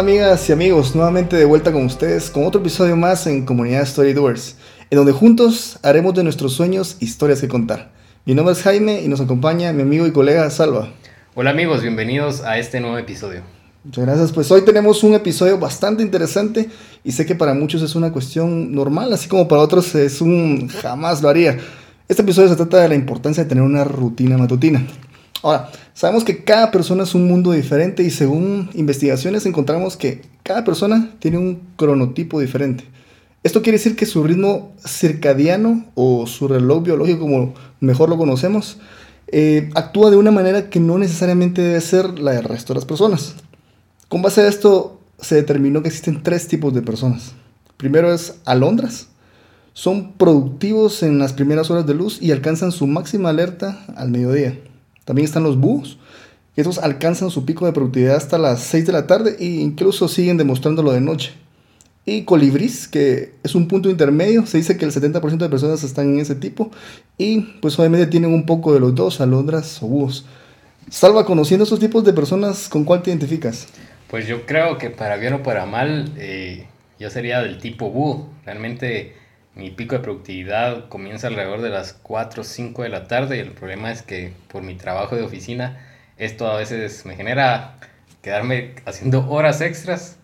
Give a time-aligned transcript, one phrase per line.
[0.00, 3.84] Hola amigas y amigos, nuevamente de vuelta con ustedes con otro episodio más en Comunidad
[3.84, 4.56] Storydoers,
[4.88, 7.92] en donde juntos haremos de nuestros sueños historias que contar.
[8.24, 10.88] Mi nombre es Jaime y nos acompaña mi amigo y colega Salva.
[11.34, 13.42] Hola amigos, bienvenidos a este nuevo episodio.
[13.84, 16.70] Muchas gracias, pues hoy tenemos un episodio bastante interesante
[17.04, 20.68] y sé que para muchos es una cuestión normal, así como para otros es un
[20.68, 21.58] jamás lo haría.
[22.08, 24.82] Este episodio se trata de la importancia de tener una rutina matutina.
[25.42, 30.64] Ahora, sabemos que cada persona es un mundo diferente y según investigaciones encontramos que cada
[30.64, 32.84] persona tiene un cronotipo diferente.
[33.42, 38.76] Esto quiere decir que su ritmo circadiano o su reloj biológico, como mejor lo conocemos,
[39.28, 42.84] eh, actúa de una manera que no necesariamente debe ser la del resto de las
[42.84, 43.34] personas.
[44.08, 47.32] Con base a esto se determinó que existen tres tipos de personas.
[47.78, 49.06] Primero es alondras.
[49.72, 54.58] Son productivos en las primeras horas de luz y alcanzan su máxima alerta al mediodía.
[55.10, 55.98] También están los búhos,
[56.54, 60.36] esos alcanzan su pico de productividad hasta las 6 de la tarde e incluso siguen
[60.36, 61.32] demostrándolo de noche.
[62.06, 66.14] Y colibrís, que es un punto intermedio, se dice que el 70% de personas están
[66.14, 66.70] en ese tipo
[67.18, 70.26] y pues obviamente tienen un poco de los dos, alondras o búhos.
[70.88, 73.66] Salva, conociendo estos tipos de personas, ¿con cuál te identificas?
[74.06, 76.68] Pues yo creo que para bien o para mal, eh,
[77.00, 78.28] yo sería del tipo búho.
[78.44, 79.16] Realmente
[79.54, 83.40] mi pico de productividad comienza alrededor de las 4 o 5 de la tarde y
[83.40, 85.78] el problema es que por mi trabajo de oficina
[86.18, 87.76] esto a veces me genera
[88.22, 90.16] quedarme haciendo horas extras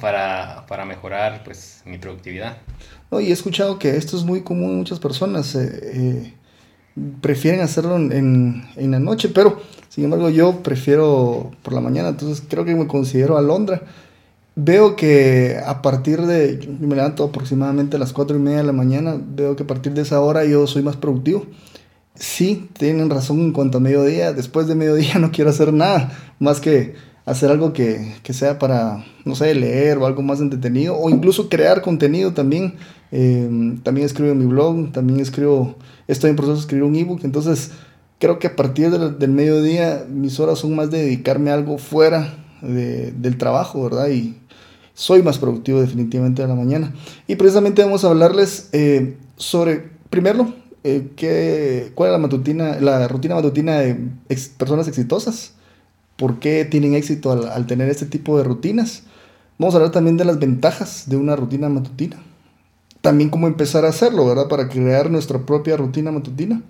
[0.00, 2.56] para, para, mejorar pues mi productividad.
[3.10, 5.54] No, y he escuchado que esto es muy común en muchas personas.
[5.56, 6.34] Eh, eh,
[7.20, 12.44] prefieren hacerlo en, en, la noche, pero sin embargo yo prefiero por la mañana, entonces
[12.48, 13.82] creo que me considero alondra
[14.56, 18.64] veo que a partir de, yo me levanto aproximadamente a las 4 y media de
[18.64, 21.46] la mañana, veo que a partir de esa hora yo soy más productivo.
[22.14, 26.60] Sí, tienen razón en cuanto a mediodía, después de mediodía no quiero hacer nada, más
[26.60, 26.94] que
[27.24, 31.48] hacer algo que, que sea para, no sé, leer o algo más entretenido, o incluso
[31.48, 32.74] crear contenido también.
[33.12, 35.76] Eh, también escribo en mi blog, también escribo,
[36.08, 37.70] estoy en proceso de escribir un ebook, entonces
[38.18, 42.44] creo que a partir del mediodía mis horas son más de dedicarme a algo fuera
[42.60, 44.08] de, del trabajo, ¿verdad?
[44.08, 44.36] Y,
[44.94, 46.94] soy más productivo definitivamente a la mañana.
[47.26, 53.08] Y precisamente vamos a hablarles eh, sobre, primero, eh, qué, cuál es la, matutina, la
[53.08, 53.96] rutina matutina de
[54.56, 55.54] personas exitosas,
[56.16, 59.02] por qué tienen éxito al, tener este tipo de rutinas.
[59.58, 62.16] Vamos a hablar también de las ventajas de una rutina matutina.
[63.00, 64.48] También cómo empezar a hacerlo, ¿verdad?
[64.48, 66.62] Para crear nuestra propia rutina matutina.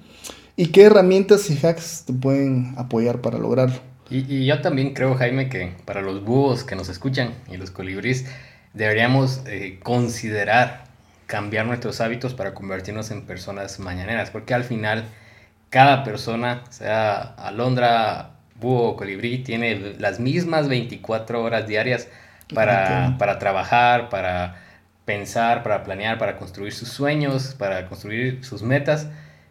[0.57, 3.94] Y qué herramientas y hacks te pueden apoyar para lograrlo.
[4.15, 8.27] Y, yo también creo, Jaime, que para los búhos que nos escuchan y los colibríes,
[8.73, 10.85] deberíamos eh, considerar
[11.27, 15.05] cambiar nuestros hábitos para convertirnos en personas mañaneras, porque al final
[15.69, 22.07] cada persona, sea alondra, búho o colibrí, tiene las mismas 24 horas diarias
[22.55, 24.63] para, para trabajar, para
[25.05, 29.09] pensar, para planear, para construir sus sueños, para construir sus metas.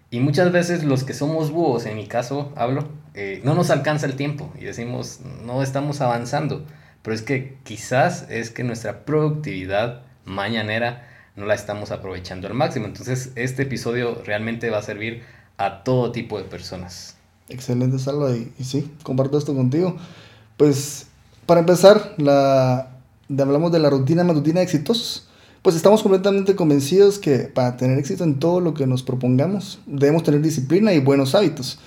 [0.10, 4.06] Y muchas veces los que somos búhos, en mi caso hablo, eh, no nos alcanza
[4.06, 6.66] el tiempo y decimos, no estamos avanzando.
[7.02, 12.86] Pero es que quizás es que nuestra productividad mañanera no la estamos aprovechando al máximo.
[12.86, 15.24] Entonces este episodio realmente va a servir
[15.58, 17.18] a todo tipo de personas.
[17.50, 18.32] Excelente, Salva.
[18.32, 19.98] Y, sí, comparto esto contigo.
[20.58, 21.08] Pues
[21.46, 22.92] para empezar, la,
[23.30, 25.28] hablamos de la rutina matutina de exitosos
[25.64, 30.24] pues estamos completamente convencidos que para tener éxito en todo lo que nos propongamos, debemos
[30.24, 31.80] tener disciplina y buenos hábitos.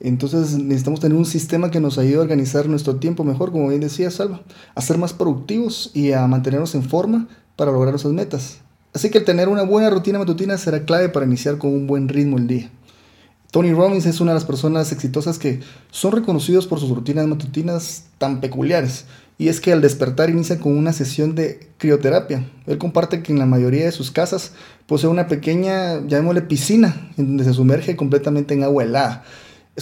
[0.00, 3.80] Entonces necesitamos tener un sistema que nos ayude a organizar nuestro tiempo mejor, como bien
[3.80, 4.42] decía Salva,
[4.74, 8.58] a ser más productivos y a mantenernos en forma para lograr nuestras metas.
[8.94, 12.08] Así que el tener una buena rutina matutina será clave para iniciar con un buen
[12.08, 12.70] ritmo el día.
[13.50, 15.60] Tony Robbins es una de las personas exitosas que
[15.90, 19.06] son reconocidos por sus rutinas matutinas tan peculiares
[19.38, 22.50] y es que al despertar inicia con una sesión de crioterapia.
[22.66, 24.52] Él comparte que en la mayoría de sus casas
[24.86, 29.24] posee una pequeña, llamémosle piscina, en donde se sumerge completamente en agua helada.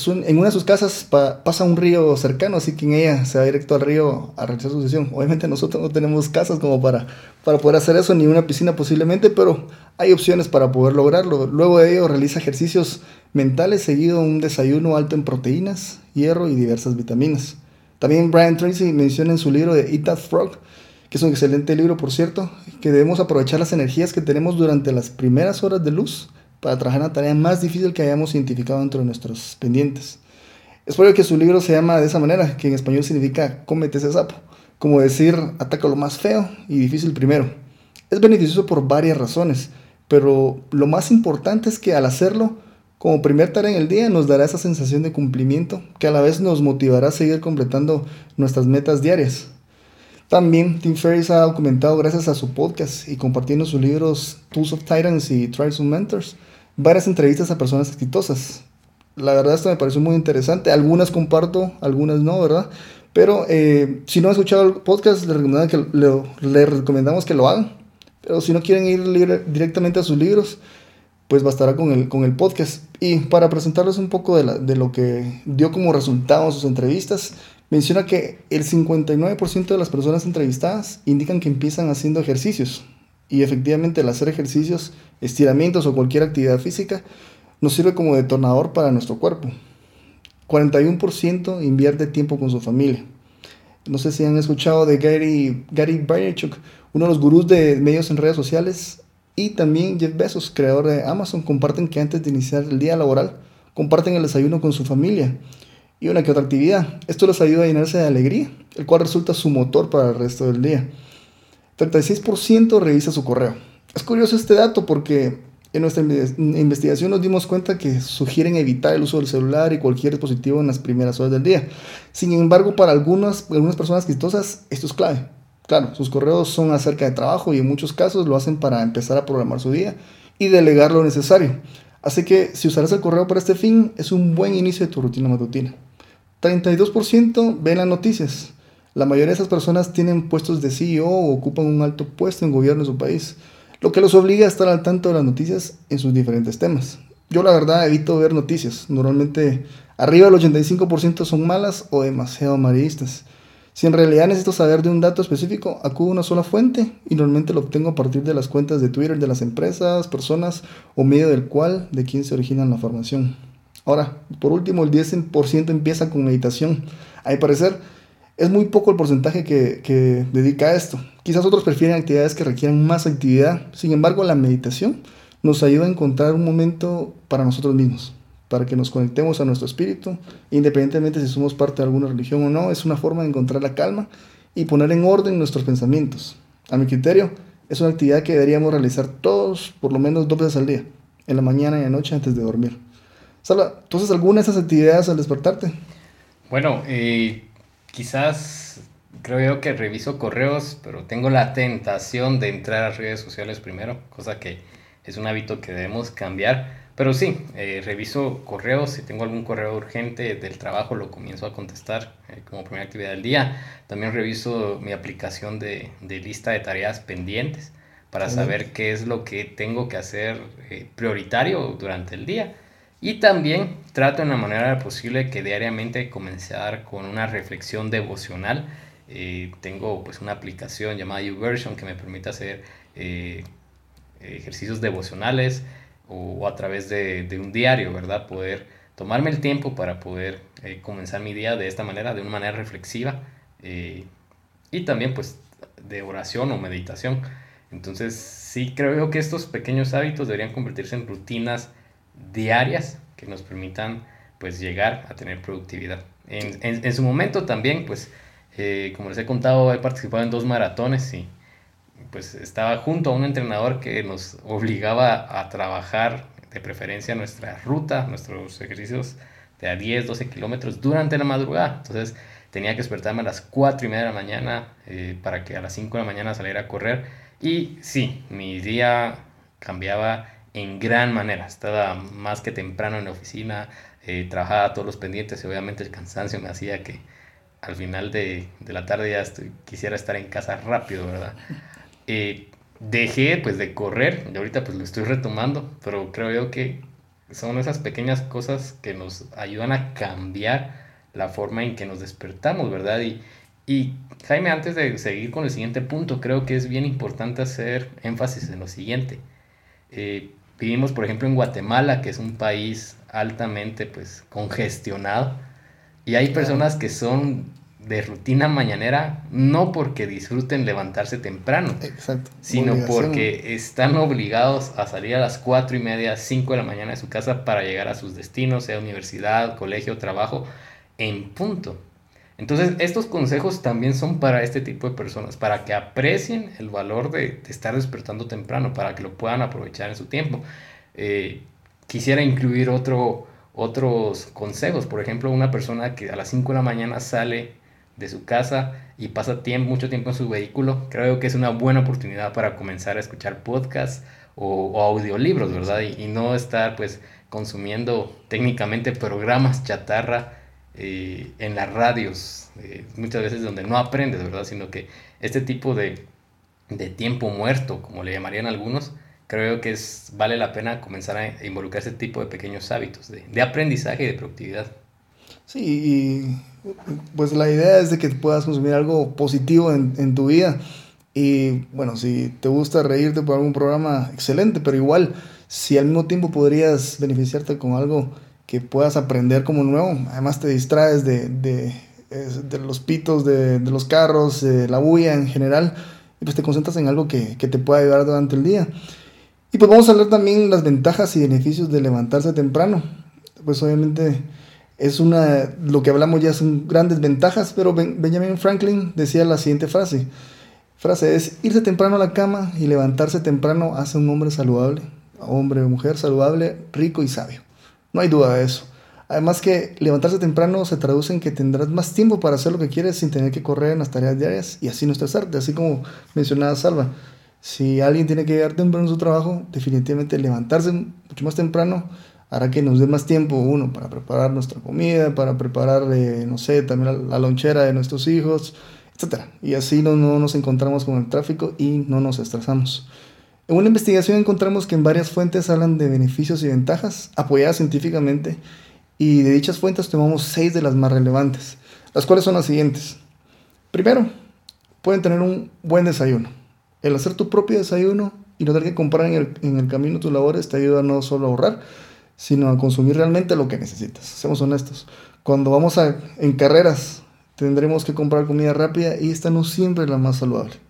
[0.04, 3.44] En una de sus casas pasa un río cercano, así que en ella se va
[3.44, 5.10] directo al río a realizar su sesión.
[5.12, 7.06] Obviamente nosotros no tenemos casas como para,
[7.44, 9.66] para poder hacer eso, ni una piscina posiblemente, pero
[9.96, 11.46] hay opciones para poder lograrlo.
[11.46, 13.00] Luego de ello realiza ejercicios
[13.32, 17.56] mentales seguido un desayuno alto en proteínas, hierro y diversas vitaminas.
[17.98, 20.58] También Brian Tracy menciona en su libro de Eat That Frog,
[21.08, 22.50] que es un excelente libro por cierto,
[22.82, 26.28] que debemos aprovechar las energías que tenemos durante las primeras horas de luz
[26.66, 30.18] para trabajar la tarea más difícil que hayamos identificado dentro de nuestros pendientes.
[30.84, 33.64] Es por ello que su libro se llama de esa manera, que en español significa
[33.66, 34.34] cómete ese sapo,
[34.80, 37.48] como decir ataca lo más feo y difícil primero.
[38.10, 39.70] Es beneficioso por varias razones,
[40.08, 42.56] pero lo más importante es que al hacerlo,
[42.98, 46.20] como primer tarea en el día, nos dará esa sensación de cumplimiento que a la
[46.20, 48.04] vez nos motivará a seguir completando
[48.36, 49.46] nuestras metas diarias.
[50.28, 54.80] También Tim Ferriss ha documentado gracias a su podcast y compartiendo sus libros Tools of
[54.80, 56.36] Titans y Trials of Mentors
[56.76, 58.62] varias entrevistas a personas exitosas.
[59.16, 60.70] La verdad esto me pareció muy interesante.
[60.70, 62.70] Algunas comparto, algunas no, ¿verdad?
[63.12, 67.48] Pero eh, si no han escuchado el podcast, les recomendamos que, le, recomendamos que lo
[67.48, 67.72] hagan.
[68.20, 70.58] Pero si no quieren ir directamente a sus libros,
[71.28, 72.84] pues bastará con el, con el podcast.
[73.00, 77.34] Y para presentarles un poco de, de lo que dio como resultado sus entrevistas,
[77.70, 82.84] menciona que el 59% de las personas entrevistadas indican que empiezan haciendo ejercicios.
[83.28, 87.02] Y efectivamente el hacer ejercicios, estiramientos o cualquier actividad física
[87.60, 89.50] nos sirve como detonador para nuestro cuerpo.
[90.48, 93.04] 41% invierte tiempo con su familia.
[93.88, 96.56] No sé si han escuchado de Gary, Gary Vaynerchuk,
[96.92, 99.00] uno de los gurús de medios en redes sociales,
[99.36, 103.36] y también Jeff Bezos, creador de Amazon, comparten que antes de iniciar el día laboral,
[103.74, 105.36] comparten el desayuno con su familia
[106.00, 107.00] y una que otra actividad.
[107.06, 110.50] Esto les ayuda a llenarse de alegría, el cual resulta su motor para el resto
[110.50, 110.88] del día.
[111.78, 113.54] 36% revisa su correo.
[113.94, 115.38] Es curioso este dato porque
[115.72, 120.14] en nuestra investigación nos dimos cuenta que sugieren evitar el uso del celular y cualquier
[120.14, 121.68] dispositivo en las primeras horas del día.
[122.12, 125.28] Sin embargo, para algunas, personas exitosas esto es clave.
[125.66, 129.18] Claro, sus correos son acerca de trabajo y en muchos casos lo hacen para empezar
[129.18, 129.96] a programar su día
[130.38, 131.60] y delegar lo necesario.
[132.02, 135.02] Así que si usarás el correo para este fin, es un buen inicio de tu
[135.02, 135.74] rutina matutina.
[136.40, 138.50] 32% ven las noticias.
[138.96, 142.50] La mayoría de esas personas tienen puestos de CEO o ocupan un alto puesto en
[142.50, 143.36] gobierno de su país,
[143.82, 146.98] lo que los obliga a estar al tanto de las noticias en sus diferentes temas.
[147.28, 149.66] Yo la verdad evito ver noticias, normalmente
[149.98, 153.26] arriba del 85% son malas o demasiado amarillistas.
[153.74, 157.16] Si en realidad necesito saber de un dato específico, acudo a una sola fuente y
[157.16, 160.62] normalmente lo obtengo a partir de las cuentas de Twitter de las empresas, personas
[160.94, 163.36] o medio del cual de quién se origina la formación.
[163.84, 166.84] Ahora, por último, el 10% empieza con meditación.
[167.24, 167.78] A mi parecer,
[168.36, 171.00] es muy poco el porcentaje que, dedica a esto.
[171.22, 173.62] Quizás otros prefieren actividades que requieran más actividad.
[173.72, 175.02] Sin embargo, la meditación
[175.42, 178.12] nos ayuda a encontrar un momento para nosotros mismos,
[178.48, 180.18] para que nos conectemos a nuestro espíritu,
[180.50, 182.70] independientemente si somos parte de alguna religión o no.
[182.70, 184.08] Es una forma de encontrar la calma
[184.54, 186.36] y poner en orden nuestros pensamientos.
[186.70, 187.30] A mi criterio,
[187.68, 190.84] es una actividad que deberíamos realizar todos por lo menos dos veces al día,
[191.26, 192.78] en la mañana y en la noche antes de dormir.
[193.42, 195.72] Sala, ¿tú haces alguna de esas actividades al despertarte?
[196.50, 197.45] Bueno, eh,
[197.96, 198.82] quizás
[199.22, 203.98] creo yo que reviso correos, pero tengo la tentación de entrar a redes sociales primero,
[204.10, 204.58] cosa que
[205.04, 206.84] es un hábito que debemos cambiar.
[206.94, 211.54] Pero sí, eh, reviso correos, si tengo algún correo urgente del trabajo lo comienzo a
[211.54, 213.62] contestar eh, como primera actividad del día.
[213.86, 217.72] También reviso mi aplicación de, de lista de tareas pendientes
[218.10, 220.38] para saber qué es lo que tengo que hacer
[220.70, 222.54] eh, prioritario durante el día.
[223.00, 228.66] Y también trato en la manera posible que diariamente comenzar con una reflexión devocional.
[229.08, 232.64] Eh, tengo pues una aplicación llamada YouVersion que me permite hacer
[232.96, 233.44] eh,
[234.20, 235.62] ejercicios devocionales
[236.08, 238.26] o, a través de, un diario, ¿verdad?
[238.26, 242.30] Poder tomarme el tiempo para poder eh, comenzar mi día de esta manera, de una
[242.30, 243.22] manera reflexiva
[244.70, 245.40] y también pues
[245.82, 247.22] de oración o meditación.
[247.72, 251.70] Entonces sí creo que estos pequeños hábitos deberían convertirse en rutinas
[252.32, 254.02] diarias que nos permitan
[254.38, 256.04] pues llegar a tener productividad.
[256.28, 258.10] En, en, su momento también, pues,
[258.58, 261.28] eh, como les he contado, he participado en dos maratones y
[262.10, 268.06] pues estaba junto a un entrenador que nos obligaba a trabajar de preferencia nuestra ruta,
[268.06, 269.16] nuestros ejercicios
[269.60, 271.82] de a 10, 12 kilómetros durante la madrugada.
[271.82, 272.16] Entonces
[272.50, 275.60] tenía que despertarme a las 4 y media de la mañana eh, para que a
[275.60, 277.04] las 5 de la mañana saliera a correr.
[277.40, 279.16] Y sí, mi día
[279.58, 281.46] cambiaba en gran manera.
[281.46, 283.68] Estaba más que temprano en la oficina,
[284.06, 287.00] eh, trabajaba todos los pendientes y obviamente el cansancio me hacía que
[287.60, 289.24] al final de, de la tarde ya
[289.66, 291.34] quisiera estar en casa rápido, ¿verdad?
[292.08, 296.80] Eh, dejé pues de correr y ahorita pues lo estoy retomando, pero creo yo que
[297.32, 302.70] son esas pequeñas cosas que nos ayudan a cambiar la forma en que nos despertamos,
[302.70, 303.00] ¿verdad?
[303.00, 303.22] Y,
[303.66, 303.94] y
[304.24, 308.50] Jaime, antes de seguir con el siguiente punto, creo que es bien importante hacer énfasis
[308.50, 309.18] en lo siguiente.
[309.90, 315.36] Eh, vivimos, por ejemplo, en Guatemala, que es un país altamente pues, congestionado,
[316.04, 317.46] y hay personas que son
[317.86, 321.74] de rutina mañanera no porque disfruten levantarse temprano,
[322.40, 326.90] sino porque están obligados a salir a las cuatro y media, 5 de la mañana
[326.92, 330.46] de su casa para llegar a sus destinos, sea universidad, colegio, trabajo,
[330.98, 331.80] en punto.
[332.38, 337.10] Entonces, estos consejos también son para este tipo de personas, para que aprecien el valor
[337.10, 340.42] de, estar despertando temprano, para que lo puedan aprovechar en su tiempo.
[340.94, 341.42] Eh,
[341.86, 346.62] quisiera incluir otro, otros consejos, por ejemplo, una persona que a las 5 de la
[346.62, 347.54] mañana sale
[347.96, 351.50] de su casa y pasa tiempo, mucho tiempo en su vehículo, creo que es una
[351.50, 355.80] buena oportunidad para comenzar a escuchar podcasts o, audiolibros, ¿verdad?
[355.80, 357.00] Y, y, no estar pues
[357.30, 360.45] consumiendo técnicamente programas chatarra
[360.78, 364.44] eh, en las radios, eh, muchas veces donde no aprendes, ¿verdad?
[364.44, 364.88] Sino que
[365.20, 366.04] este tipo de,
[366.68, 368.92] de tiempo muerto, como le llamarían algunos,
[369.26, 373.24] creo que es, vale la pena comenzar a involucrar ese tipo de pequeños hábitos de,
[373.32, 374.66] de aprendizaje y de productividad.
[375.46, 376.72] Sí, y
[377.14, 380.58] pues la idea es de que puedas consumir algo positivo en, en, tu vida.
[381.14, 385.14] Y bueno, si te gusta reírte por algún programa, excelente, pero igual,
[385.48, 388.10] si al mismo tiempo podrías beneficiarte con algo
[388.46, 389.98] que puedas aprender como nuevo.
[390.10, 395.26] Además te distraes de, de, los pitos de, de, los carros, de la bulla en
[395.26, 395.74] general,
[396.20, 398.68] y pues te concentras en algo que, que te pueda ayudar durante el día.
[399.52, 402.82] Y pues vamos a hablar también las ventajas y beneficios de levantarse temprano.
[403.44, 404.22] Pues obviamente
[404.78, 409.68] es una, lo que hablamos ya son grandes ventajas, pero Benjamin Franklin decía la siguiente
[409.68, 410.06] frase.
[410.76, 414.82] Frase es, irse temprano a la cama y levantarse temprano hace un hombre saludable,
[415.18, 417.45] hombre o mujer saludable, rico y sabio.
[417.96, 418.66] No hay duda de eso.
[419.08, 422.68] Además que levantarse temprano se traduce en que tendrás más tiempo para hacer lo que
[422.68, 425.82] quieres sin tener que correr en las tareas diarias y así no estresarte, así como
[426.14, 426.90] mencionaba Salva.
[427.40, 431.88] Si alguien tiene que llegar temprano en su trabajo, definitivamente levantarse mucho más temprano
[432.28, 436.36] hará que nos dé más tiempo, uno, para preparar nuestra comida, para preparar, eh, no
[436.36, 438.52] sé, también la, lonchera de nuestros hijos,
[438.94, 439.22] etc.
[439.40, 442.90] Y así no, no nos encontramos con el tráfico y no nos estresamos.
[443.48, 448.38] En una investigación encontramos que en varias fuentes hablan de beneficios y ventajas apoyadas científicamente
[448.98, 451.56] y de dichas fuentes tomamos seis de las más relevantes,
[451.94, 452.96] las cuales son las siguientes.
[453.70, 454.10] Primero,
[454.82, 456.28] pueden tener un buen desayuno.
[456.82, 460.48] El hacer tu propio desayuno y no tener que comprar en el, camino tus labores
[460.48, 461.60] te ayuda no solo a ahorrar,
[462.16, 464.06] sino a consumir realmente lo que necesitas.
[464.06, 464.88] Seamos honestos.
[465.22, 467.02] Cuando vamos a, en carreras,
[467.36, 470.65] tendremos que comprar comida rápida y esta no siempre es la más saludable.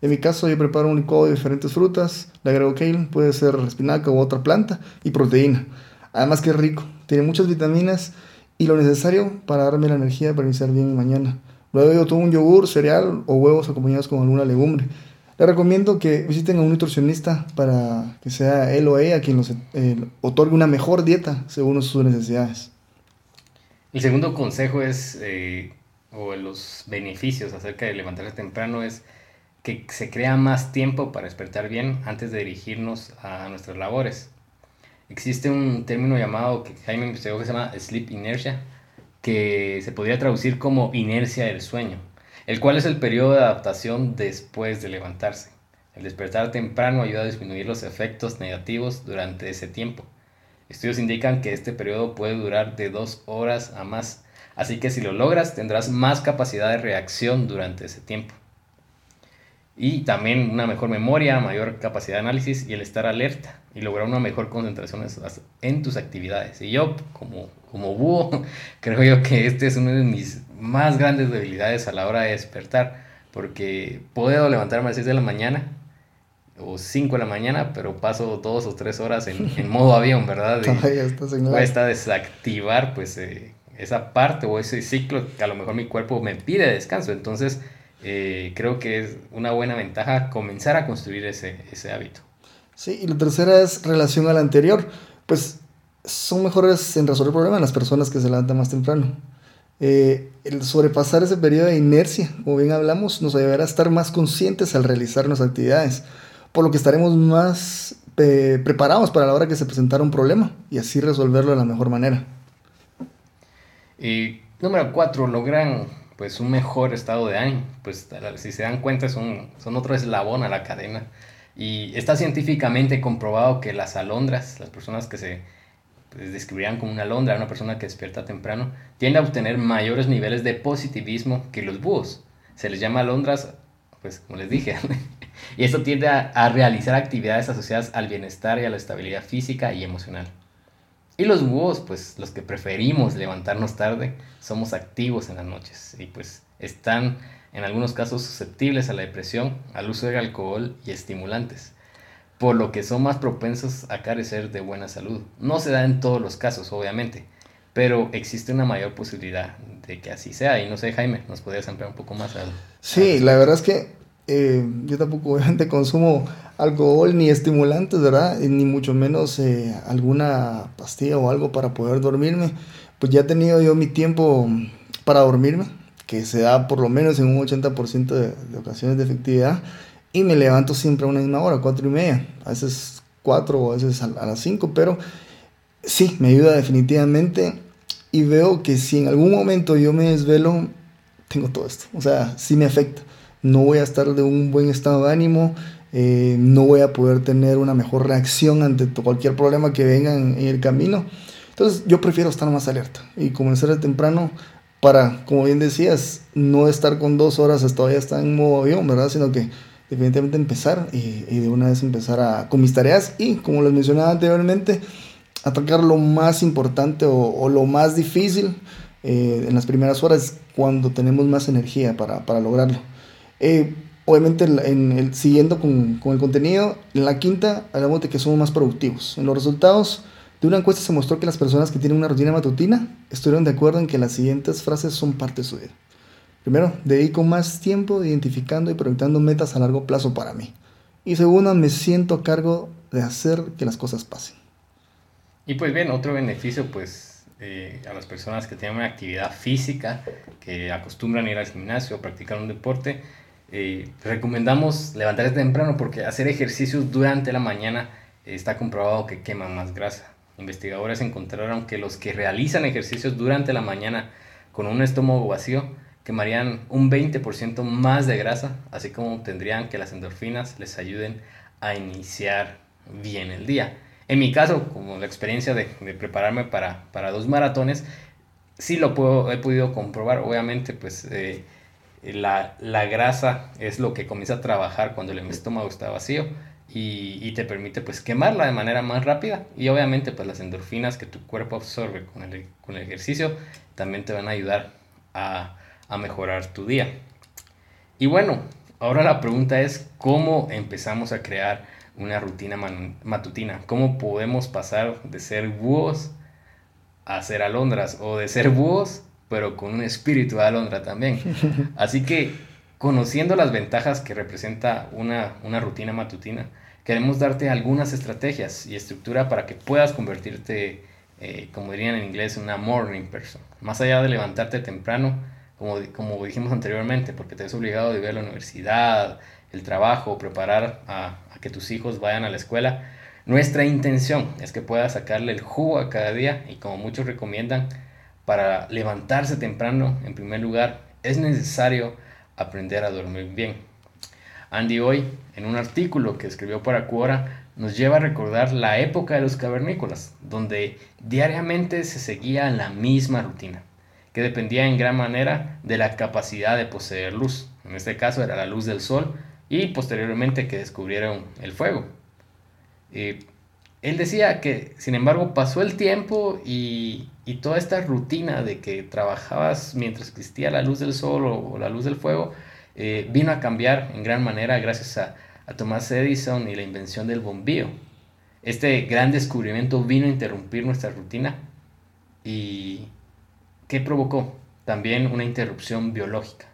[0.00, 3.56] En mi caso, yo preparo un licuado de diferentes frutas, le agrego kale, puede ser
[3.66, 5.66] espinaca u otra planta, y proteína.
[6.12, 8.12] Además que es rico, tiene muchas vitaminas
[8.58, 11.38] y lo necesario para darme la energía para iniciar bien mañana.
[11.72, 14.86] Luego yo tomo un yogur, cereal o huevos acompañados con alguna legumbre.
[15.36, 19.52] Le recomiendo que visiten a un nutricionista para que sea él o ella quien los
[19.72, 22.72] eh, otorgue una mejor dieta según sus necesidades.
[23.92, 25.72] El segundo consejo es, eh,
[26.10, 29.02] o los beneficios acerca de levantarse temprano es
[29.62, 34.30] que se crea más tiempo para despertar bien antes de dirigirnos a nuestras labores.
[35.08, 38.60] Existe un término llamado que Jaime investigó que se llama sleep inertia,
[39.22, 41.98] que se podría traducir como inercia del sueño,
[42.46, 45.50] el cual es el periodo de adaptación después de levantarse.
[45.94, 50.04] El despertar temprano ayuda a disminuir los efectos negativos durante ese tiempo.
[50.68, 54.24] Estudios indican que este periodo puede durar de dos horas a más,
[54.54, 58.34] así que si lo logras tendrás más capacidad de reacción durante ese tiempo
[59.80, 64.08] y también una mejor memoria, mayor capacidad de análisis y el estar alerta y lograr
[64.08, 65.06] una mejor concentración
[65.62, 66.60] en tus actividades.
[66.60, 68.42] Y yo, como, como búho,
[68.80, 72.32] creo yo que este es una de mis más grandes debilidades a la hora de
[72.32, 75.62] despertar, porque puedo levantarme a las 6 de la mañana
[76.58, 80.26] o 5 de la mañana, pero paso dos o tres horas en, en modo avión,
[80.26, 80.60] ¿verdad?
[80.60, 85.86] Y cuesta desactivar pues eh, esa parte o ese ciclo que a lo mejor mi
[85.86, 87.12] cuerpo me pide descanso.
[87.12, 87.60] Entonces,
[88.02, 92.20] eh, creo que es una buena ventaja comenzar a construir ese, ese hábito.
[92.74, 94.88] Sí, y la tercera es relación a la anterior.
[95.26, 95.60] Pues
[96.04, 99.16] son mejores en resolver problemas las personas que se levantan más temprano.
[99.80, 104.10] Eh, el sobrepasar ese periodo de inercia, como bien hablamos, nos ayudará a estar más
[104.10, 106.02] conscientes al realizar nuestras actividades,
[106.52, 110.50] por lo que estaremos más eh, preparados para la hora que se presentara un problema
[110.70, 112.24] y así resolverlo de la mejor manera.
[113.98, 115.86] Y número cuatro, logran
[116.18, 117.62] pues un mejor estado de ánimo.
[117.84, 121.04] Pues si se dan cuenta son, son otro eslabón a la cadena.
[121.56, 125.42] Y está científicamente comprobado que las alondras, las personas que se
[126.10, 130.42] pues, describirían como una alondra, una persona que despierta temprano, tiende a obtener mayores niveles
[130.42, 132.24] de positivismo que los búhos.
[132.56, 133.54] Se les llama alondras,
[134.02, 134.76] pues como les dije,
[135.56, 139.72] y esto tiende a, a realizar actividades asociadas al bienestar y a la estabilidad física
[139.72, 140.26] y emocional.
[141.20, 146.06] Y los búhos, pues los que preferimos levantarnos tarde, somos activos en las noches y
[146.06, 147.18] pues están
[147.52, 151.72] en algunos casos susceptibles a la depresión, al uso de alcohol y estimulantes,
[152.38, 155.22] por lo que son más propensos a carecer de buena salud.
[155.40, 157.24] No se da en todos los casos, obviamente,
[157.72, 159.58] pero existe una mayor posibilidad
[159.88, 160.62] de que así sea.
[160.62, 162.36] Y no sé, Jaime, ¿nos podrías ampliar un poco más?
[162.36, 163.88] Al, sí, la verdad es que
[164.28, 168.38] eh, yo tampoco obviamente consumo alcohol ni estimulantes, ¿verdad?
[168.38, 172.52] Ni mucho menos eh, alguna pastilla o algo para poder dormirme.
[172.98, 174.48] Pues ya he tenido yo mi tiempo
[175.04, 179.62] para dormirme que se da por lo menos en un 80% de, ocasiones de efectividad,
[180.10, 183.72] y me levanto siempre a una misma hora, cuatro y media, a veces cuatro o
[183.72, 184.96] a veces a las cinco, pero
[185.82, 187.60] sí, me ayuda definitivamente
[188.10, 190.68] y veo que si en algún momento yo me desvelo,
[191.28, 193.02] tengo todo esto, o sea, sí me afecta,
[193.42, 195.54] no voy a estar de un buen estado de ánimo,
[195.92, 200.38] eh, no voy a poder tener una mejor reacción ante cualquier problema que venga en,
[200.38, 201.06] el camino.
[201.50, 204.30] Entonces yo prefiero estar más alerta y comenzar de temprano
[204.80, 208.86] para, como bien decías, no estar con dos horas hasta todavía estar en modo avión,
[208.86, 209.08] ¿verdad?
[209.08, 209.50] Sino que
[209.90, 214.80] definitivamente empezar y, de una vez empezar con mis tareas y, como les mencionaba anteriormente,
[215.42, 218.54] atacar lo más importante o, lo más difícil
[219.02, 222.78] eh, en las primeras horas cuando tenemos más energía para, para lograrlo.
[223.40, 223.74] Eh,
[224.08, 224.46] obviamente,
[225.12, 229.18] siguiendo con, el contenido, en la quinta hablamos de que somos más productivos.
[229.18, 230.02] En los resultados
[230.40, 233.50] de una encuesta se mostró que las personas que tienen una rutina matutina estuvieron de
[233.50, 235.72] acuerdo en que las siguientes frases son parte de su vida.
[236.42, 240.54] Primero, dedico más tiempo identificando y proyectando metas a largo plazo para mí.
[241.04, 244.36] Y segundo, me siento a cargo de hacer que las cosas pasen.
[245.44, 250.02] Y pues bien, otro beneficio pues eh, a las personas que tienen una actividad física,
[250.40, 253.02] que acostumbran ir al gimnasio practicar un deporte,
[253.50, 257.88] eh, recomendamos levantarse temprano porque hacer ejercicios durante la mañana
[258.24, 260.12] está comprobado que quema más grasa.
[260.38, 264.10] Investigadores encontraron que los que realizan ejercicios durante la mañana
[264.52, 265.68] con un estómago vacío
[266.04, 271.20] quemarían un 20% más de grasa, así como tendrían que las endorfinas les ayuden
[271.60, 272.58] a iniciar
[273.02, 273.76] bien el día.
[274.08, 277.84] En mi caso, como la experiencia de, prepararme para, para, dos maratones,
[278.56, 280.18] sí lo puedo, he podido comprobar.
[280.18, 281.44] Obviamente, pues eh,
[282.02, 286.26] la, la, grasa es lo que comienza a trabajar cuando el estómago está vacío
[286.68, 290.98] y, y, te permite pues quemarla de manera más rápida y obviamente pues las endorfinas
[290.98, 293.36] que tu cuerpo absorbe con el, con el ejercicio
[293.74, 294.72] también te van a ayudar
[295.14, 295.56] a,
[295.88, 296.98] a mejorar tu día.
[297.98, 298.42] Y bueno,
[298.80, 301.64] ahora la pregunta es cómo empezamos a crear
[301.96, 302.56] una rutina
[303.02, 306.12] matutina, cómo podemos pasar de ser búhos
[307.04, 311.20] a ser alondras o de ser búhos pero con un espíritu de alondra también.
[311.76, 312.32] Así que
[312.78, 316.46] conociendo las ventajas que representa una, una rutina matutina,
[316.84, 320.84] queremos darte algunas estrategias y estructura para que puedas convertirte,
[321.20, 323.42] eh, como dirían en inglés, en una morning person.
[323.60, 325.18] Más allá de levantarte temprano,
[325.58, 329.18] como, como dijimos anteriormente, porque te ves obligado a ir a la universidad,
[329.52, 332.84] el trabajo, preparar a, a que tus hijos vayan a la escuela.
[333.26, 337.68] Nuestra intención es que puedas sacarle el jugo a cada día y como muchos recomiendan,
[338.28, 341.96] para levantarse temprano, en primer lugar, es necesario
[342.36, 343.54] aprender a dormir bien.
[344.50, 349.14] Andy hoy, en un artículo que escribió para Quora, nos lleva a recordar la época
[349.14, 353.62] de los cavernícolas, donde diariamente se seguía la misma rutina,
[354.12, 357.48] que dependía en gran manera de la capacidad de poseer luz.
[357.64, 359.14] En este caso era la luz del sol
[359.48, 361.86] y posteriormente que descubrieron el fuego.
[362.92, 363.20] Eh,
[363.80, 368.82] él decía que, sin embargo, pasó el tiempo y, y, toda esta rutina de que
[368.82, 372.32] trabajabas mientras existía la luz del sol o, la luz del fuego,
[372.74, 375.14] eh, vino a cambiar en gran manera gracias a,
[375.56, 377.68] Thomas Edison y la invención del bombillo.
[378.42, 381.36] Este gran descubrimiento vino a interrumpir nuestra rutina
[382.22, 382.88] y
[383.66, 384.36] ¿qué provocó?
[384.66, 386.46] También una interrupción biológica.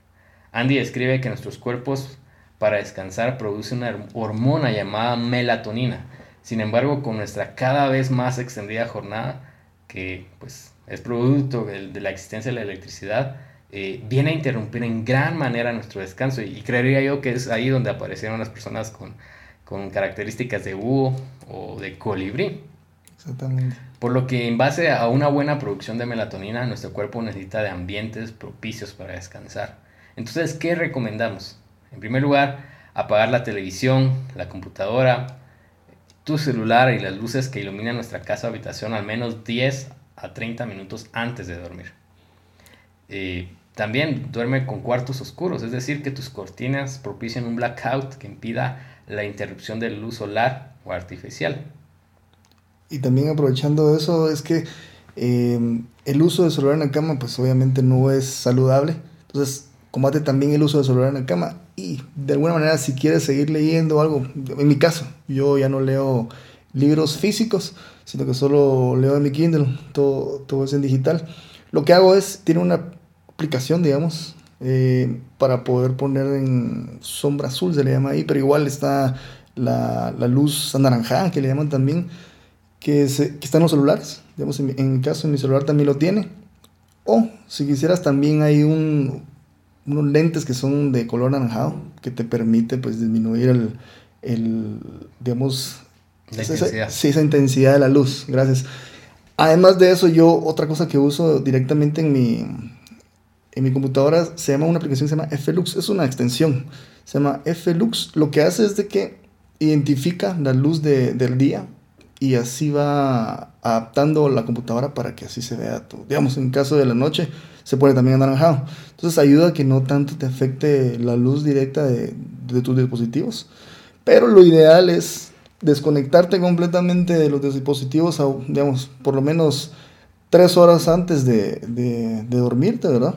[0.53, 2.19] Andy escribe que nuestros cuerpos
[2.59, 6.07] para descansar producen una hormona llamada melatonina,
[6.43, 9.54] sin embargo, con nuestra cada vez más extendida jornada,
[9.95, 13.37] que pues es producto de, de la existencia de la electricidad,
[13.71, 16.43] eh, viene a interrumpir en gran manera nuestro descanso.
[16.43, 19.15] Y, y, creería yo que es ahí donde aparecieron las personas con,
[19.65, 21.17] con características de búho
[21.49, 22.61] o de colibrí.
[23.17, 23.77] Exactamente.
[24.01, 27.71] Por lo que en base a una buena producción de melatonina, nuestro cuerpo necesita de
[27.71, 29.79] ambientes propicios para descansar.
[30.17, 31.59] Entonces, ¿qué recomendamos?
[31.93, 32.59] En primer lugar,
[32.95, 35.39] apagar la televisión, la computadora,
[36.25, 40.35] tu celular y las luces que iluminan nuestra casa o habitación al menos 10 a
[40.35, 41.93] 30 minutos antes de dormir.
[43.75, 48.87] También duerme con cuartos oscuros, es decir, que tus cortinas propicien un blackout que impida
[49.09, 51.65] la interrupción de luz solar o artificial.
[52.89, 54.65] Y también aprovechando eso, es que
[55.17, 58.95] eh, el uso de celular en la cama, pues obviamente no es saludable.
[59.27, 61.55] Entonces, combate también el uso de celular en la cama.
[61.77, 65.79] Y de alguna manera, si quieres seguir leyendo algo, en mi caso, yo ya no
[65.79, 66.29] leo
[66.73, 71.29] libros físicos, sino que solo leo en mi Kindle, todo, todo es en digital.
[71.71, 72.87] Lo que hago es, tiene una
[73.29, 78.67] aplicación, digamos, eh, para poder poner en sombra azul, se le llama ahí, pero igual
[78.67, 79.15] está
[79.55, 82.09] la, la luz anaranjada, que le llaman también,
[82.81, 84.23] que, se, que está en los celulares.
[84.37, 86.31] Digamos, en, en caso, en mi celular también lo tiene.
[87.05, 89.23] O si quisieras, también hay un,
[89.87, 93.71] unos lentes que son de color anaranjado, que te permite pues disminuir el,
[94.23, 94.79] el
[95.21, 95.81] digamos,
[96.31, 98.25] esa, sí, esa intensidad de la luz.
[98.29, 98.65] Gracias.
[99.37, 102.47] Además de eso, yo otra cosa que uso directamente en mi,
[103.53, 106.67] en mi computadora se llama una aplicación que se llama FLux, es una extensión,
[107.05, 108.13] se llama FLux.
[108.15, 109.19] Lo que hace es de que
[109.59, 111.67] identifica la luz de, del día
[112.21, 116.05] y así va adaptando la computadora para que así se vea todo.
[116.09, 117.29] Digamos, en caso de la noche
[117.65, 118.65] se pone también anaranjado.
[118.91, 122.15] Entonces ayuda a que no tanto te afecte la luz directa de,
[122.47, 123.49] de tus dispositivos.
[124.05, 129.73] Pero lo ideal es desconectarte completamente de los dispositivos, digamos, por lo menos
[130.31, 133.15] tres horas antes de, de, de dormirte, ¿verdad?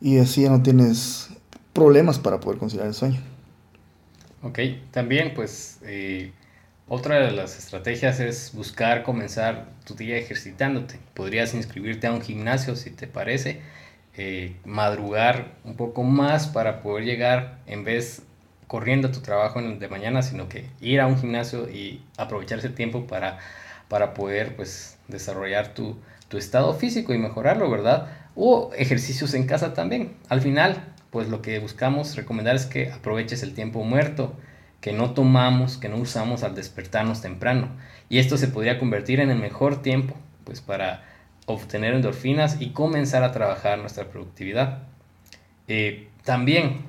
[0.00, 1.28] Y así ya no tienes
[1.72, 3.20] problemas para poder conciliar el sueño.
[4.42, 4.58] Ok,
[4.90, 6.32] también pues eh,
[6.88, 10.98] otra de las estrategias es buscar comenzar tu día ejercitándote.
[11.14, 13.62] Podrías inscribirte a un gimnasio si te parece,
[14.16, 18.22] eh, madrugar un poco más para poder llegar en vez
[18.66, 22.58] corriendo a tu trabajo en de mañana, sino que ir a un gimnasio y aprovechar
[22.58, 23.38] ese tiempo para,
[23.88, 25.96] para poder pues desarrollar tu,
[26.28, 28.08] tu estado físico y mejorarlo, ¿verdad?
[28.34, 30.16] O ejercicios en casa también.
[30.28, 34.34] Al final, pues lo que buscamos recomendar es que aproveches el tiempo muerto
[34.84, 37.70] que no tomamos, que no usamos al despertarnos temprano.
[38.10, 41.02] Y esto se podría convertir en el mejor tiempo, pues para
[41.46, 44.82] obtener endorfinas y comenzar a trabajar nuestra productividad.
[45.68, 46.82] Eh, también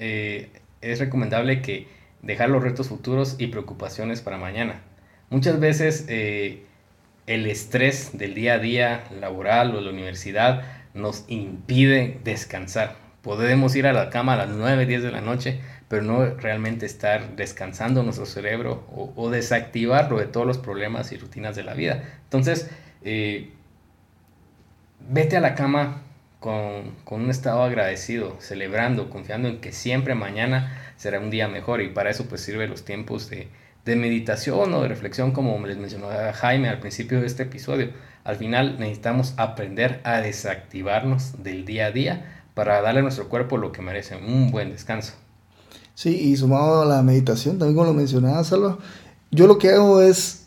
[0.00, 1.86] eh, es recomendable que
[2.20, 4.80] dejar los retos futuros y preocupaciones para mañana.
[5.30, 6.64] Muchas veces eh,
[7.28, 12.96] el estrés del día a día laboral o la universidad nos impide descansar.
[13.22, 16.86] Podemos ir a la cama a las 9, 10 de la noche, pero no realmente
[16.86, 22.02] estar descansando nuestro cerebro o, desactivarlo de todos los problemas y rutinas de la vida.
[22.24, 22.68] Entonces,
[23.02, 23.52] eh,
[25.08, 26.02] vete a la cama
[26.40, 31.88] con, un estado agradecido, celebrando, confiando en que siempre mañana será un día mejor y
[31.88, 33.48] para eso pues sirve los tiempos de,
[33.84, 37.90] de meditación o de reflexión como les mencionó Jaime al principio de este episodio.
[38.24, 43.56] Al final necesitamos aprender a desactivarnos del día a día para darle a nuestro cuerpo
[43.56, 45.25] lo que merece, un buen descanso.
[45.96, 48.76] Sí, y sumado a la meditación, también como lo mencionaba Salva,
[49.30, 50.42] yo lo que hago es,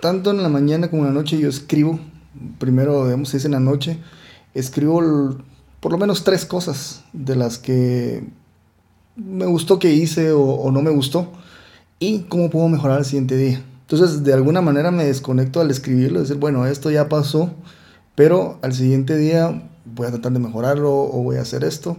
[0.00, 2.00] tanto en la mañana como en la noche, yo escribo,
[2.58, 3.98] primero, digamos, si es en la noche,
[4.54, 5.36] escribo
[5.80, 8.24] por lo menos tres cosas de las que
[9.16, 11.30] me gustó que hice o, no me gustó
[11.98, 13.62] y cómo puedo mejorar el siguiente día.
[13.82, 17.50] Entonces, de alguna manera me desconecto al escribirlo, decir, bueno, esto ya pasó,
[18.14, 21.98] pero al siguiente día voy a tratar de mejorarlo o voy a hacer esto.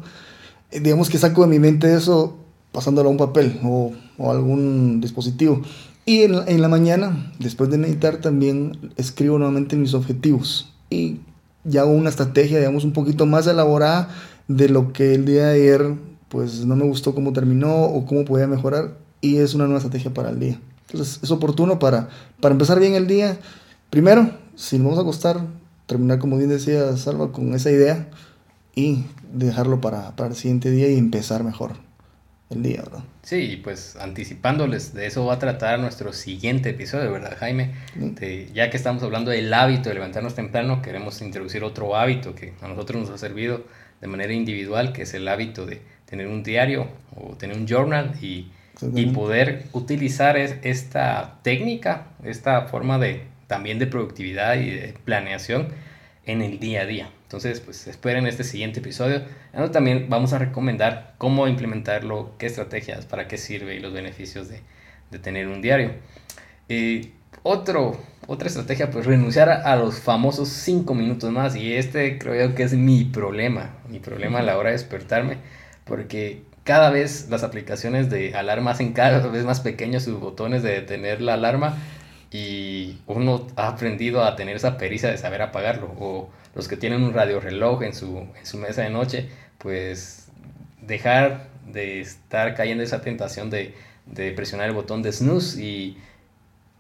[0.71, 2.46] Eh, digamos que saco de mi mente eso
[2.77, 5.63] pasándolo a un papel o, algún dispositivo.
[6.05, 11.21] Y en, en, la mañana, después de meditar, también escribo nuevamente mis objetivos y
[11.63, 14.09] ya hago una estrategia, digamos, un poquito más elaborada
[14.47, 15.95] de lo que el día de ayer,
[16.29, 20.13] pues no me gustó cómo terminó o cómo podía mejorar y es una nueva estrategia
[20.13, 20.61] para el día.
[20.91, 22.09] Entonces es oportuno para,
[22.39, 23.39] para empezar bien el día.
[23.89, 25.41] Primero, si nos vamos a acostar,
[25.87, 28.07] terminar, como bien decía Salva, con esa idea
[28.75, 31.86] y dejarlo para, para el siguiente día y empezar mejor
[32.49, 33.03] el día, ¿verdad?
[33.23, 37.73] Sí, pues anticipándoles, de eso va a tratar nuestro siguiente episodio, ¿verdad, Jaime?
[38.53, 42.67] ya que estamos hablando del hábito de levantarnos temprano, queremos introducir otro hábito que a
[42.67, 43.65] nosotros nos ha servido
[43.99, 48.13] de manera individual, que es el hábito de tener un diario o tener un journal
[48.21, 48.51] y,
[48.95, 55.69] y poder utilizar esta técnica, esta forma de también de productividad y de planeación
[56.25, 57.09] en el día a día.
[57.27, 59.21] Entonces, pues esperen este siguiente episodio.
[59.73, 64.61] También vamos a recomendar cómo implementarlo, qué estrategias, para qué sirve y los beneficios de,
[65.11, 65.91] de tener un diario.
[66.69, 67.11] Eh,
[67.43, 71.57] otro, otra estrategia, pues renunciar a, los famosos 5 minutos más.
[71.57, 75.37] Y este creo yo que es mi problema, mi problema a la hora de despertarme,
[75.83, 80.71] porque cada vez las aplicaciones de alarma hacen cada vez más pequeños sus botones de
[80.71, 81.77] detener la alarma
[82.31, 85.93] y uno ha aprendido a tener esa pericia de saber apagarlo.
[85.99, 90.29] O los que tienen un radio reloj en su, en su mesa de noche, pues
[90.81, 93.75] dejar de estar cayendo esa tentación de,
[94.07, 95.97] de presionar el botón de snooze y,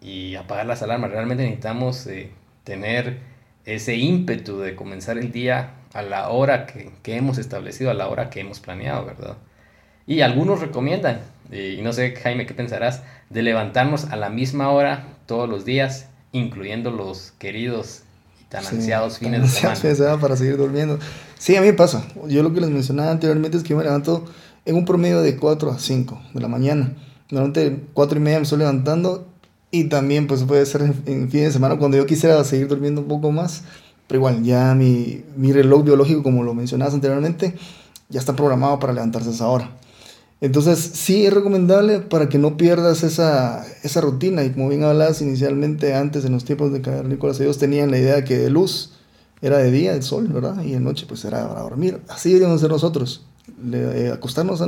[0.01, 1.11] y apagar las alarmas.
[1.11, 2.31] Realmente necesitamos eh,
[2.63, 3.19] tener
[3.65, 8.07] ese ímpetu de comenzar el día a la hora que, que, hemos establecido, a la
[8.07, 9.37] hora que hemos planeado, ¿verdad?
[10.07, 11.19] Y algunos recomiendan,
[11.51, 13.03] y no sé Jaime, ¿qué pensarás?
[13.29, 18.06] De levantarnos a la misma hora todos los días, incluyendo los queridos
[18.49, 19.79] tan ansiados fines de semana.
[19.79, 20.99] De semana para seguir durmiendo.
[21.37, 22.03] Sí, a mí me pasa.
[22.27, 24.25] Yo lo que les mencionaba anteriormente es que yo me levanto
[24.65, 26.93] en un promedio de 4 a 5 de la mañana.
[27.29, 29.27] Normalmente 4 y media me estoy levantando
[29.71, 33.07] y también pues puede ser en, fin de semana cuando yo quisiera seguir durmiendo un
[33.07, 33.63] poco más.
[34.07, 37.55] Pero igual, ya mi, mi reloj biológico, como lo mencionabas anteriormente,
[38.07, 39.71] ya está programado para levantarse a esa hora.
[40.39, 44.43] Entonces, sí es recomendable para que no pierdas esa, esa rutina.
[44.43, 48.23] Y como bien hablabas inicialmente, antes en los tiempos de Nicolás, ellos tenían la idea
[48.23, 48.93] que de luz
[49.41, 50.61] era de día, el sol, ¿verdad?
[50.63, 52.01] Y de noche, pues era para dormir.
[52.07, 53.25] Así deberíamos ser nosotros.
[53.73, 54.61] Eh, acostarnos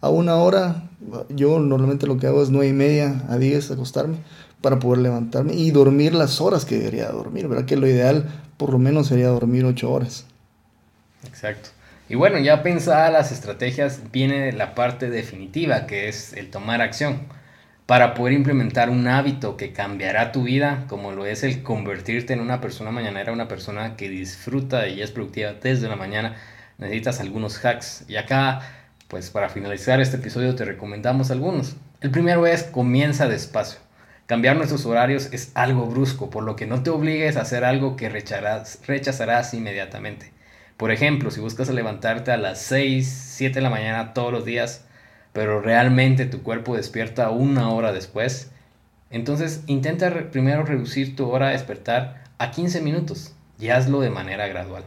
[0.00, 0.90] a, una hora.
[1.28, 4.16] Yo normalmente lo que hago es nueve y media a 10 acostarme
[4.60, 7.64] para poder levantarme y dormir las horas que debería dormir, ¿verdad?
[7.64, 10.24] Que lo ideal por lo menos sería dormir ocho horas.
[11.26, 11.70] Exacto.
[12.12, 17.22] Y bueno, ya pensada las estrategias, viene la parte definitiva, que es el tomar acción.
[17.86, 22.40] Para poder implementar un hábito que cambiará tu vida, como lo es el convertirte en
[22.40, 26.36] una persona mañanera, una persona que disfruta y es productiva desde la mañana,
[26.76, 28.04] necesitas algunos hacks.
[28.08, 28.60] Y acá,
[29.08, 31.76] pues para finalizar este episodio te recomendamos algunos.
[32.02, 33.80] El primero es comienza despacio.
[34.26, 37.96] Cambiar nuestros horarios es algo brusco, por lo que no te obligues a hacer algo
[37.96, 40.41] que rechazarás inmediatamente.
[40.76, 43.06] Por ejemplo, si buscas levantarte a las 6,
[43.36, 44.84] 7 de la mañana todos los días,
[45.32, 48.50] pero realmente tu cuerpo despierta una hora después,
[49.10, 54.46] entonces intenta primero reducir tu hora de despertar a 15 minutos y hazlo de manera
[54.48, 54.84] gradual.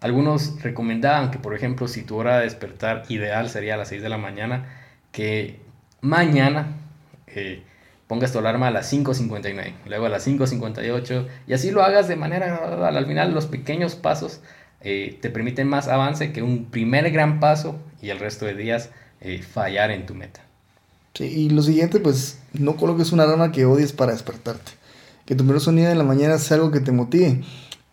[0.00, 4.02] Algunos recomendaban que, por ejemplo, si tu hora de despertar ideal sería a las 6
[4.02, 4.66] de la mañana,
[5.10, 5.60] que
[6.02, 6.76] mañana
[7.26, 7.62] eh,
[8.06, 12.16] pongas tu alarma a las 5.59, luego a las 5.58 y así lo hagas de
[12.16, 12.96] manera gradual.
[12.96, 14.42] Al final los pequeños pasos
[14.84, 18.90] eh, te permiten más avance que un primer gran paso y el resto de días
[19.22, 20.42] eh, fallar en tu meta.
[21.14, 24.72] Sí, y lo siguiente, pues no coloques una alarma que odies para despertarte.
[25.24, 27.40] Que tu primer sonido en la mañana sea algo que te motive.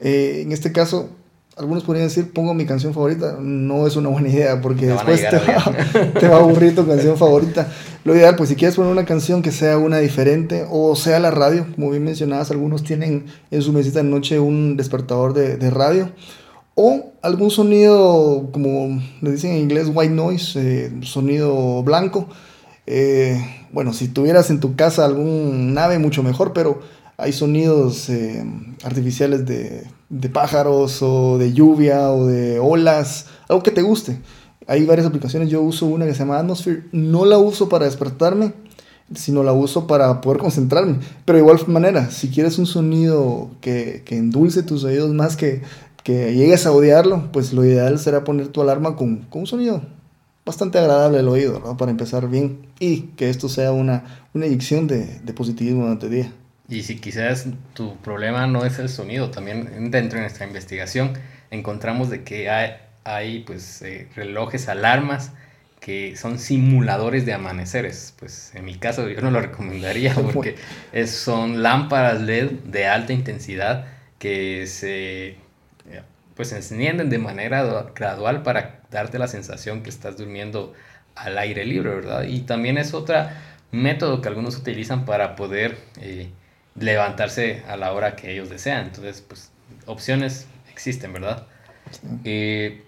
[0.02, 1.10] Eh, en este caso,
[1.56, 3.38] algunos podrían decir, pongo mi canción favorita.
[3.40, 7.16] No es una buena idea porque después te va, te va, a aburrir tu canción
[7.16, 7.72] favorita.
[8.04, 11.32] Lo ideal, pues si quieres poner una canción que sea una diferente o sea la
[11.32, 15.70] radio, como bien mencionabas, algunos tienen en su mesita de noche un despertador de, de
[15.70, 16.12] radio
[16.76, 22.28] o algún sonido, como le dicen en inglés, white noise, eh, sonido blanco.
[22.88, 23.40] Eh,
[23.72, 26.82] bueno, si tuvieras en tu casa algún nave, mucho mejor, pero
[27.18, 28.44] hay sonidos eh,
[28.84, 34.20] artificiales de, de, pájaros o de lluvia o de olas, algo que te guste.
[34.68, 38.54] Hay varias aplicaciones, yo uso una que se llama Atmosphere, no la uso para despertarme,
[39.14, 41.00] sino la uso para poder concentrarme.
[41.26, 45.62] Pero de igual manera, si quieres un sonido que, que endulce tus oídos más que
[46.04, 49.82] que llegues a odiarlo, pues lo ideal será poner tu alarma con, con un sonido
[50.46, 51.78] bastante agradable al oído, ¿no?
[51.78, 56.12] Para empezar bien y que esto sea una, una inyección de, de positivismo durante el
[56.12, 56.32] día.
[56.68, 61.14] Y si quizás tu problema no es el sonido, también dentro de nuestra investigación
[61.52, 62.72] encontramos de que hay,
[63.04, 65.32] hay pues eh, relojes, alarmas
[65.80, 68.14] que son simuladores de amaneceres.
[68.18, 70.56] Pues en mi caso yo no lo recomendaría porque
[70.94, 73.86] es, son lámparas LED de alta intensidad
[74.18, 75.36] que se
[76.42, 80.74] pues se encienden de manera gradual para darte la sensación que estás durmiendo
[81.14, 82.24] al aire libre, ¿verdad?
[82.24, 83.16] Y también es otro
[83.72, 86.32] método que algunos utilizan para poder eh,
[86.74, 88.88] levantarse a la hora que ellos desean.
[88.88, 89.52] Entonces, pues
[89.86, 91.46] opciones existen, ¿verdad?
[92.24, 92.86] Eh,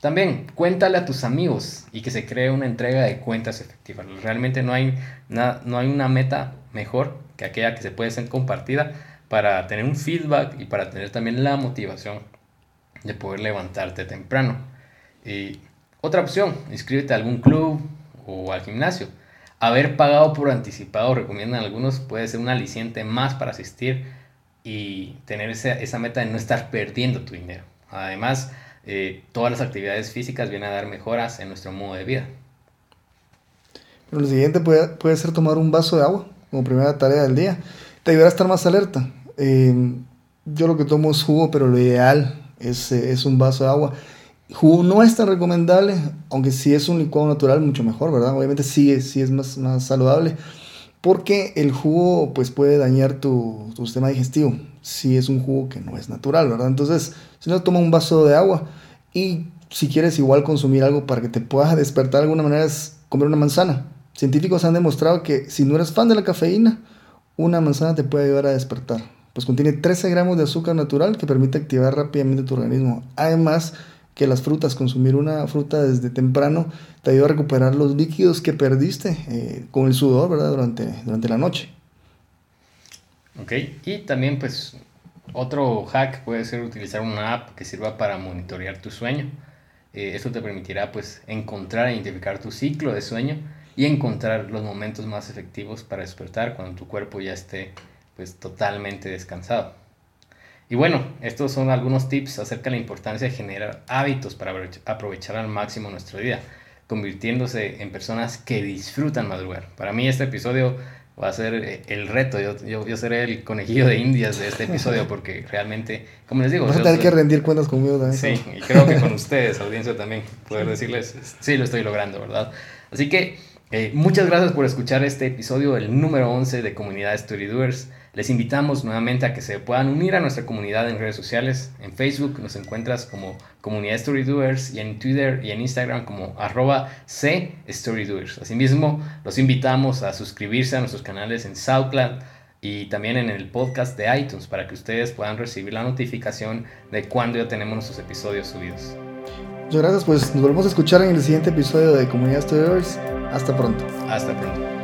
[0.00, 4.02] también cuéntale a tus amigos y que se cree una entrega de cuentas efectiva.
[4.24, 4.98] Realmente no hay,
[5.28, 8.92] no hay una meta mejor que aquella que se puede ser compartida
[9.28, 12.34] para tener un feedback y para tener también la motivación
[13.06, 14.58] de poder levantarte temprano.
[15.24, 15.58] Y
[16.00, 17.80] otra opción, inscríbete a algún club
[18.26, 19.08] o al gimnasio.
[19.58, 24.04] Haber pagado por anticipado, recomiendan algunos, puede ser un aliciente más para asistir
[24.62, 27.64] y tener esa, esa meta de no estar perdiendo tu dinero.
[27.90, 28.52] Además,
[28.84, 32.26] eh, todas las actividades físicas vienen a dar mejoras en nuestro modo de vida.
[34.10, 37.34] Pero lo siguiente puede, puede ser tomar un vaso de agua como primera tarea del
[37.34, 37.58] día.
[38.02, 39.10] Te ayudará a estar más alerta.
[39.38, 39.74] Eh,
[40.44, 43.92] yo lo que tomo es jugo, pero lo ideal es, es un vaso de agua.
[44.52, 45.96] Jugo no es tan recomendable,
[46.30, 48.36] aunque si es un licuado natural, mucho mejor, ¿verdad?
[48.36, 50.36] Obviamente sí, sí es más, más saludable,
[51.00, 55.80] porque el jugo pues puede dañar tu, tu, sistema digestivo si es un jugo que
[55.80, 56.68] no es natural, ¿verdad?
[56.68, 58.68] Entonces, si no, toma un vaso de agua
[59.12, 62.98] y si quieres igual consumir algo para que te puedas despertar de alguna manera es
[63.08, 63.86] comer una manzana.
[64.14, 66.80] Científicos han demostrado que si no eres fan de la cafeína,
[67.36, 69.15] una manzana te puede ayudar a despertar.
[69.36, 73.04] Pues contiene 13 gramos de azúcar natural que permite activar rápidamente tu organismo.
[73.16, 73.74] Además,
[74.14, 76.72] que las frutas, consumir una fruta desde temprano
[77.02, 80.48] te ayuda a recuperar los líquidos que perdiste eh, con el sudor, ¿verdad?
[80.48, 81.68] Durante, durante la noche.
[83.38, 83.52] Ok,
[83.84, 84.74] y también pues
[85.34, 89.30] otro hack puede ser utilizar una app que sirva para monitorear tu sueño.
[89.92, 93.36] Eh, esto te permitirá pues encontrar e identificar tu ciclo de sueño
[93.76, 97.74] y encontrar los momentos más efectivos para despertar cuando tu cuerpo ya esté
[98.16, 99.74] pues totalmente descansado.
[100.68, 104.52] Y bueno, estos son algunos tips acerca de la importancia de generar hábitos para
[104.86, 106.40] aprovechar al máximo nuestro día,
[106.88, 109.68] convirtiéndose en personas que disfrutan madrugar.
[109.76, 110.76] Para mí este episodio
[111.22, 114.64] va a ser eh, el reto, yo, yo, seré el conejillo de indias de este
[114.64, 116.66] episodio porque realmente, como les digo...
[116.66, 118.18] Vas a tener que rendir cuentas conmigo también.
[118.18, 122.50] Sí, y creo que con ustedes, audiencia también, poder decirles, sí lo estoy logrando, ¿verdad?
[122.90, 123.38] Así que
[123.70, 127.88] eh, muchas gracias por escuchar este episodio, el número 11 de Comunidad Story Doers.
[128.16, 131.70] Les invitamos nuevamente a que se puedan unir a nuestra comunidad en redes sociales.
[131.82, 136.88] En Facebook nos encuentras como Comunidad Storydoers y en Twitter y en Instagram como arroba
[137.04, 138.38] C Storydoers.
[138.38, 142.22] Asimismo, los invitamos a suscribirse a nuestros canales en SoundCloud
[142.62, 147.06] y también en el podcast de iTunes para que ustedes puedan recibir la notificación de
[147.10, 148.96] cuando ya tenemos nuestros episodios subidos.
[149.66, 152.98] Muchas gracias, pues nos volvemos a escuchar en el siguiente episodio de Comunidad Storydoers.
[153.30, 153.84] Hasta pronto.
[154.08, 154.75] Hasta pronto.